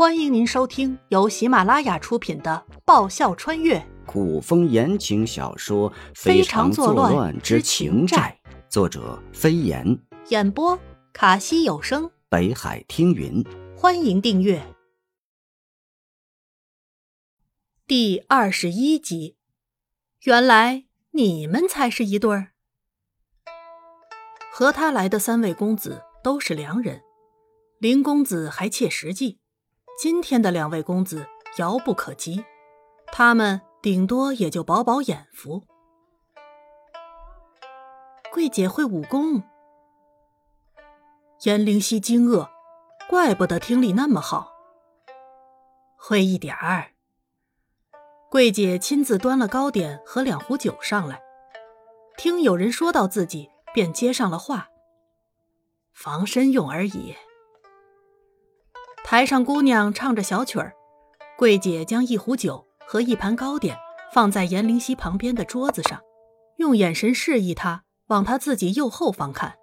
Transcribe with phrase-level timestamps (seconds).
[0.00, 9.84] 欢迎您收听由喜马拉雅出品的《爆笑穿越古风言情小说《非常作乱乱之情债》，作者飞檐，》，
[10.30, 10.78] 演播
[11.12, 12.10] 卡西有声。
[12.30, 13.44] 北海听云。
[13.76, 14.74] 欢迎订阅。
[17.86, 19.36] 第二十一集，
[20.22, 22.52] 原来你们才是一对儿。
[24.50, 27.02] 和他来的三位公子都是良人，
[27.78, 29.39] 林公子还切实际。
[30.02, 31.26] 今天的两位公子
[31.58, 32.42] 遥不可及，
[33.08, 35.62] 他们顶多也就饱饱眼福。
[38.32, 39.42] 桂姐会武功，
[41.42, 42.48] 颜灵犀惊愕，
[43.10, 44.54] 怪不得听力那么好。
[45.98, 46.92] 会一点儿。
[48.30, 51.20] 桂姐亲自端了糕点和两壶酒上来，
[52.16, 54.70] 听有人说到自己，便接上了话
[55.92, 57.14] ：“防身用而已。”
[59.10, 60.72] 台上姑娘唱着小曲儿，
[61.36, 63.76] 桂姐将一壶酒和一盘糕点
[64.12, 66.00] 放在颜灵犀旁边的桌子上，
[66.58, 69.56] 用眼神示意她往她自己右后方看。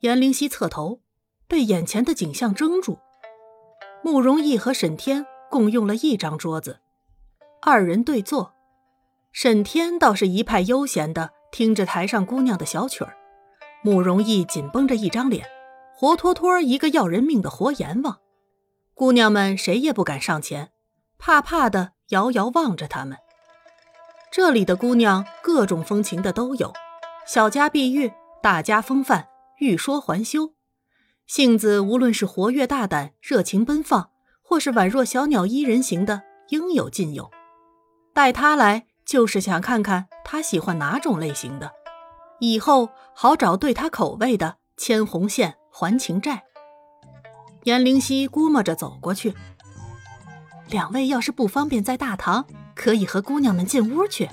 [0.00, 0.98] 颜灵犀侧头，
[1.46, 2.98] 被眼前的景象怔住。
[4.02, 6.80] 慕容逸和沈天共用了一张桌子，
[7.62, 8.52] 二人对坐。
[9.30, 13.14] 沈天倒是一派悠闲的听着台上姑娘的小曲儿，
[13.84, 15.46] 慕容逸紧绷着一张脸，
[15.94, 18.18] 活脱脱一个要人命的活阎王。
[19.00, 20.72] 姑娘们谁也不敢上前，
[21.16, 23.16] 怕怕的遥遥望着他们。
[24.30, 26.74] 这里的姑娘各种风情的都有，
[27.26, 28.12] 小家碧玉，
[28.42, 30.52] 大家风范，欲说还休。
[31.26, 34.10] 性子无论是活跃大胆、热情奔放，
[34.42, 37.30] 或是宛若小鸟依人型的，应有尽有。
[38.12, 41.72] 带她来，就是想看看她喜欢哪种类型的，
[42.40, 46.44] 以后好找对她口味的，牵红线还情债。
[47.64, 49.34] 颜灵犀估摸着走过去，
[50.68, 54.30] 两位要是不方便在大堂，可以和姑娘们进屋去。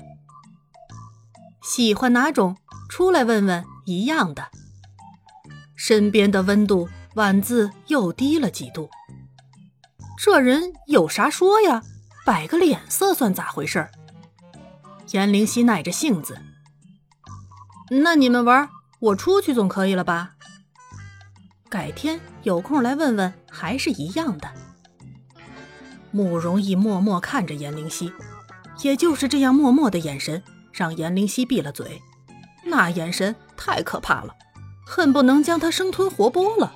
[1.62, 2.56] 喜欢哪种，
[2.88, 4.48] 出来问问，一样的。
[5.76, 8.88] 身边的温度晚自又低了几度。
[10.18, 11.82] 这人有啥说呀？
[12.24, 13.88] 摆个脸色算咋回事？
[15.12, 16.40] 颜灵犀耐着性子，
[17.90, 18.68] 那你们玩，
[19.00, 20.32] 我出去总可以了吧？
[21.68, 24.48] 改天有空来问问，还是一样的。
[26.10, 28.10] 慕容逸默默看着颜灵犀，
[28.82, 30.42] 也就是这样默默的眼神，
[30.72, 32.00] 让颜灵犀闭了嘴。
[32.64, 34.34] 那眼神太可怕了，
[34.86, 36.72] 恨不能将他生吞活剥了。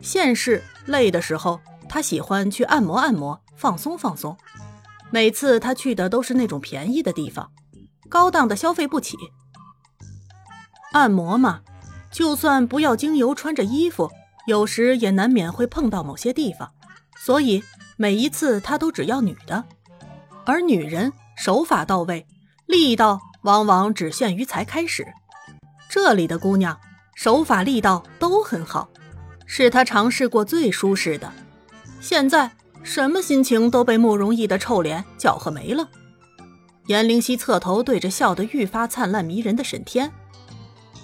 [0.00, 4.36] 现世累的时候，他喜欢去按摩按摩，放松放松。
[5.10, 7.50] 每次他去的都是那种便宜的地方，
[8.10, 9.16] 高档的消费不起。
[10.92, 11.62] 按摩嘛。
[12.10, 14.10] 就算不要精油，穿着衣服，
[14.46, 16.70] 有时也难免会碰到某些地方，
[17.16, 17.62] 所以
[17.96, 19.64] 每一次他都只要女的，
[20.44, 22.26] 而女人手法到位，
[22.66, 25.06] 力道往往只限于才开始。
[25.88, 26.78] 这里的姑娘
[27.14, 28.88] 手法力道都很好，
[29.46, 31.32] 是他尝试过最舒适的。
[32.00, 32.50] 现在
[32.82, 35.88] 什么心情都被慕容逸的臭脸搅和没了。
[36.86, 40.10] 颜灵犀侧头对着笑得愈发灿烂迷人的沈天：“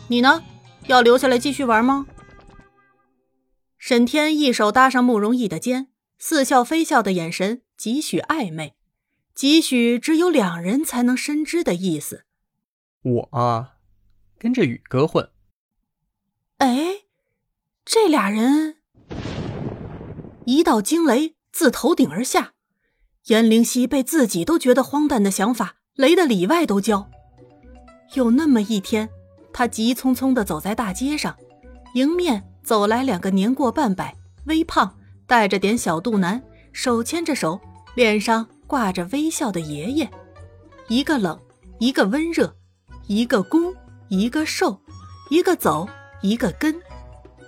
[0.09, 0.43] 你呢？”
[0.87, 2.07] 要留下来继续玩吗？
[3.79, 8.75] 沈天一手搭上慕容逸的肩，似笑非笑的眼神，几许暧昧，
[9.35, 12.25] 几许只有两人才能深知的意思。
[13.03, 13.75] 我啊，
[14.39, 15.31] 跟着宇哥混。
[16.59, 17.05] 哎，
[17.85, 18.77] 这俩人，
[20.45, 22.53] 一道惊雷自头顶而下，
[23.27, 27.11] 颜灵犀被自己都觉得荒诞的想法雷得里外都焦。
[28.15, 29.11] 有那么一天。
[29.55, 31.35] 他急匆匆地走在大街上，
[31.95, 34.13] 迎面走来两个年过半百、
[34.47, 34.97] 微胖、
[35.29, 36.43] 带着点小肚腩、
[36.73, 37.61] 手牵着手、
[37.95, 40.11] 脸上挂着微笑的爷爷，
[40.89, 41.39] 一个冷，
[41.79, 42.53] 一个温热，
[43.07, 43.73] 一个攻，
[44.09, 44.77] 一个受，
[45.31, 45.89] 一个走，
[46.21, 46.75] 一个跟，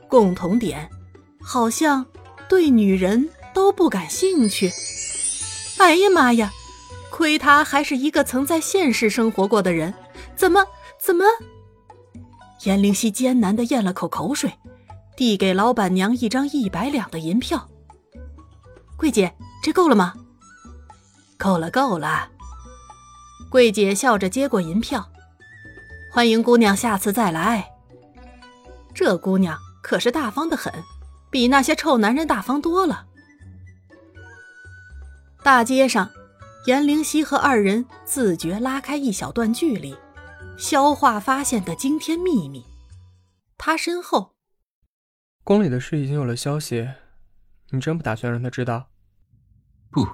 [0.07, 0.89] 共同点，
[1.43, 2.07] 好像
[2.49, 4.71] 对女人都不感兴趣。
[5.79, 6.53] 哎呀妈呀，
[7.11, 9.93] 亏他还是一个曾在现实生活过的人，
[10.37, 10.65] 怎么
[11.01, 11.25] 怎么？
[12.65, 14.53] 颜灵犀艰难的咽了口口水，
[15.17, 17.69] 递给老板娘一张一百两的银票。
[18.97, 20.15] 桂姐，这够了吗？
[21.39, 22.31] 够了，够了。
[23.51, 25.09] 桂姐笑着接过银票，
[26.11, 27.69] 欢迎姑娘下次再来。
[28.95, 30.73] 这姑娘可是大方的很，
[31.31, 33.07] 比那些臭男人大方多了。
[35.43, 36.11] 大街上，
[36.67, 39.95] 颜灵犀和二人自觉拉开一小段距离。
[40.57, 42.65] 消化发现的惊天秘密。
[43.59, 44.35] 他身后，
[45.45, 46.89] 宫里的事已经有了消息，
[47.71, 48.91] 你真不打算让他知道？
[49.91, 50.07] 不。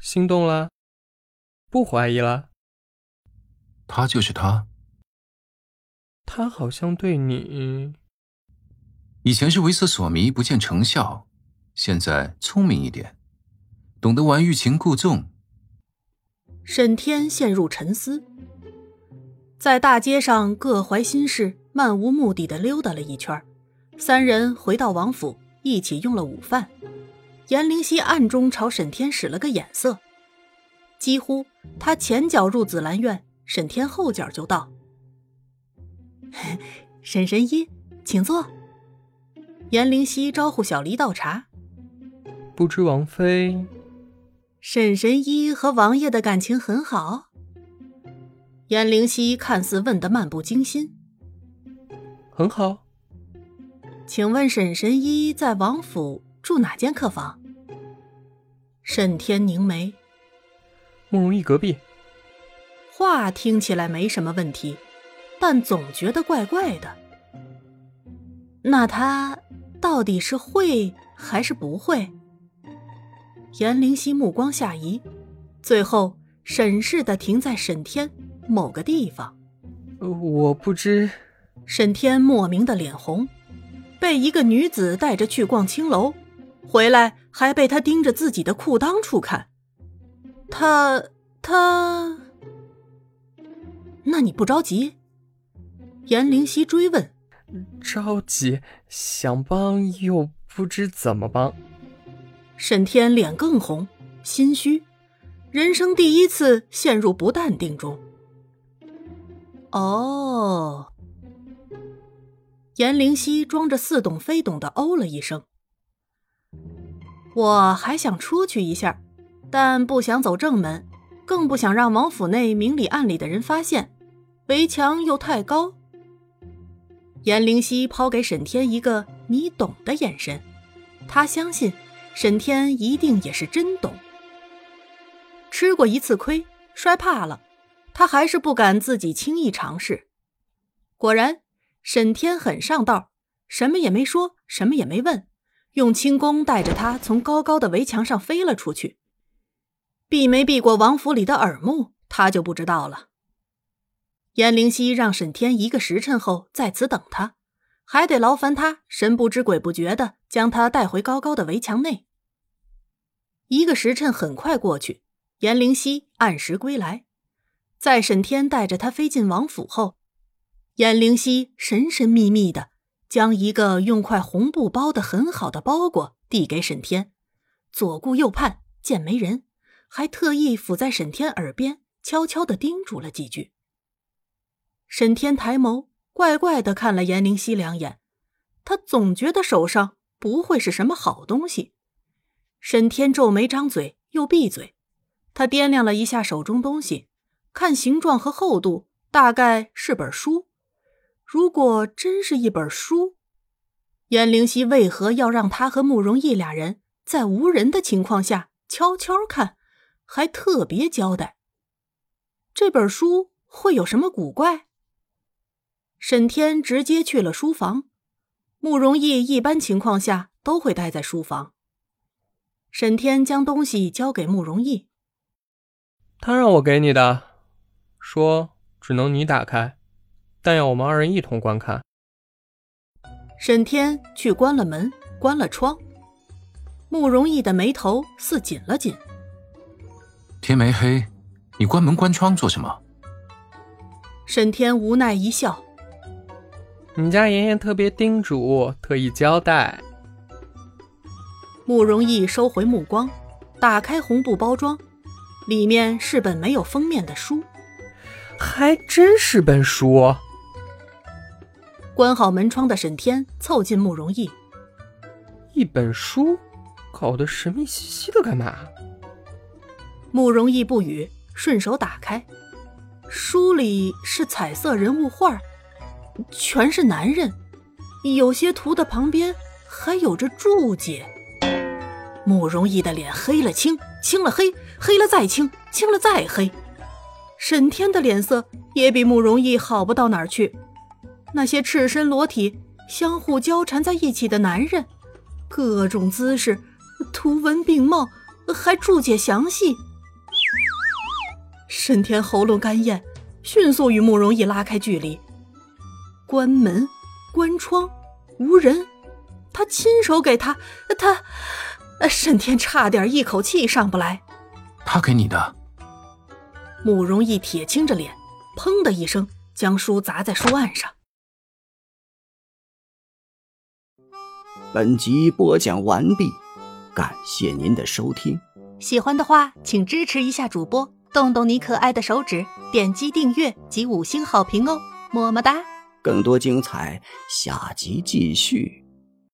[0.00, 0.70] 心动了？
[1.70, 2.50] 不怀疑了？
[3.86, 4.66] 他就是他。
[6.24, 7.94] 他好像对你……
[9.22, 11.28] 以前是为色所迷，不见成效，
[11.74, 13.16] 现在聪明一点，
[14.00, 15.30] 懂得玩欲擒故纵。
[16.64, 18.24] 沈天陷入沉思，
[19.62, 23.40] 在大街上各怀心事、漫无目的的溜达了一圈，
[23.96, 26.68] 三人回到王府，一起用了午饭。
[27.46, 30.00] 颜灵溪暗中朝沈天使了个眼色，
[30.98, 31.46] 几乎
[31.78, 34.68] 他前脚入紫兰院，沈天后脚就到。
[37.00, 37.68] 沈神医，
[38.04, 38.44] 请坐。
[39.70, 41.44] 颜灵溪招呼小离倒茶。
[42.56, 43.64] 不知王妃。
[44.60, 47.28] 沈神医和王爷的感情很好。
[48.72, 50.96] 颜灵溪看似问得漫不经心。
[52.30, 52.86] 很好。
[54.06, 57.38] 请问沈神医在王府住哪间客房？
[58.82, 59.92] 沈天凝眉。
[61.10, 61.76] 慕容易隔壁。
[62.90, 64.78] 话听起来没什么问题。
[65.38, 66.96] 但总觉得怪怪的。
[68.62, 69.38] 那他
[69.82, 72.10] 到底是会还是不会？
[73.58, 75.02] 颜灵溪目光下移，
[75.60, 78.08] 最后审视的停在沈天
[78.46, 79.36] 某个地方。
[79.98, 81.10] 我不知。
[81.64, 83.28] 沈天莫名的脸红，
[84.00, 86.12] 被一个女子带着去逛青楼，
[86.66, 89.46] 回来还被他盯着自己的裤裆处看。
[90.50, 91.04] 他
[91.40, 92.18] 他，
[94.02, 94.96] 那你不着急？
[96.06, 97.12] 严灵溪追问
[97.80, 101.54] ：“着急，想帮又不知怎么帮。”
[102.58, 103.86] 沈天脸更红，
[104.24, 104.82] 心虚，
[105.52, 107.98] 人生第一次陷入不淡定中。
[109.72, 110.92] 哦，
[112.76, 115.44] 颜灵溪装着似懂非懂的哦了一声
[117.34, 119.00] ：“我还想出去一下，
[119.50, 120.86] 但不想走正门，
[121.24, 123.90] 更不想让王府内明里暗里的人发现，
[124.48, 125.72] 围墙又太高。”
[127.24, 130.42] 颜灵溪抛给沈天一个“你懂”的眼神，
[131.08, 131.72] 他相信
[132.14, 133.94] 沈天一定也是真懂。
[135.50, 137.40] 吃过一次亏，摔怕了，
[137.94, 140.08] 他还是不敢自己轻易尝试。
[140.96, 141.42] 果然，
[141.82, 143.10] 沈天很上道，
[143.48, 145.26] 什么也没说，什么也没问，
[145.72, 148.98] 用轻功带着他从高高的围墙上飞了出去。
[150.08, 153.08] 避没避过王府里的耳目，他就不知道了。
[154.34, 157.34] 颜灵溪让沈天一个时辰后在此等他，
[157.84, 162.06] 还得劳烦他神不知鬼不觉的将他带回高高的围墙内。
[163.48, 165.02] 一个时辰很快过去，
[165.40, 167.04] 颜灵溪按时归来，
[167.82, 169.96] 在沈天带着他飞进王府后，
[170.76, 172.68] 颜灵溪神神秘秘的
[173.08, 177.10] 将一个用块红布包的很好的包裹递给沈天，
[177.72, 179.42] 左顾右盼见没人，
[179.88, 183.50] 还特意伏在沈天耳边悄悄的叮嘱了几句。
[184.86, 187.98] 沈天抬眸，怪怪的看了颜灵溪两眼，
[188.64, 191.72] 他总觉得手上不会是什么好东西。
[192.60, 194.76] 沈天皱眉张嘴，又闭嘴。
[195.34, 197.08] 他掂量了一下手中东西，
[197.52, 200.48] 看形状和厚度，大概是本书。
[201.24, 203.16] 如果真是一本书，
[204.08, 209.56] 燕灵溪为何要让他和慕容逸俩人在无人的情况下悄悄看，
[210.04, 211.36] 还特别交代？
[212.54, 214.66] 这本书会有什么古怪？
[215.98, 217.84] 沈天直接去了书房，
[218.58, 221.54] 慕容逸一般情况下都会待在书房。
[222.70, 224.88] 沈天将东西交给慕容逸，
[226.18, 227.31] 他让我给你的，
[228.04, 229.76] 说只能你打开，
[230.42, 231.80] 但要我们二人一同观看。
[233.38, 235.78] 沈天去关了门，关了窗，
[236.88, 238.94] 慕容逸的眉头似紧了紧。
[240.40, 241.06] 天没黑，
[241.58, 242.82] 你关门关窗做什么？
[244.26, 245.62] 沈天无奈一笑。
[246.96, 249.80] 你家妍妍特别叮嘱，特意交代。
[251.64, 253.08] 慕容易收回目光，
[253.60, 254.76] 打开红布包装，
[255.46, 257.44] 里面是本没有封面的书，
[258.42, 260.12] 还真是本书。
[261.94, 264.28] 关好门窗的沈天凑近慕容易，
[265.54, 266.36] 一本书，
[266.92, 268.56] 搞得神秘兮兮的干嘛？
[270.10, 272.26] 慕容易不语，顺手打开，
[273.08, 275.38] 书里是彩色人物画。
[276.30, 277.32] 全是男人，
[278.16, 279.34] 有些图的旁边
[279.68, 281.06] 还有着注解。
[282.24, 286.50] 慕容易的脸黑了青，青了黑，黑了再青，青了再黑。
[287.44, 290.56] 沈天的脸色也比慕容易好不到哪儿去。
[291.34, 294.84] 那些赤身裸体、相互交缠在一起的男人，
[295.48, 296.56] 各种姿势，
[297.12, 298.06] 图文并茂，
[298.54, 299.76] 还注解详细。
[301.66, 303.02] 沈天喉咙干咽，
[303.42, 305.18] 迅速与慕容易拉开距离。
[306.26, 306.88] 关门，
[307.32, 307.90] 关窗，
[308.38, 308.86] 无人。
[309.52, 310.56] 他亲手给他，
[310.96, 314.22] 他，沈天差点一口气上不来。
[314.86, 315.56] 他给你的。
[316.84, 318.12] 慕容易铁青着脸，
[318.56, 320.90] 砰的一声将书砸在书案上。
[324.74, 326.28] 本集播讲完毕，
[326.94, 328.40] 感谢您的收听。
[328.80, 334.80] 喜欢的话，请支持一下主播，动动你可爱的手指，点击订阅及五星好评哦，
[335.12, 335.62] 么么哒！
[336.02, 338.81] 更多精彩，下集继续。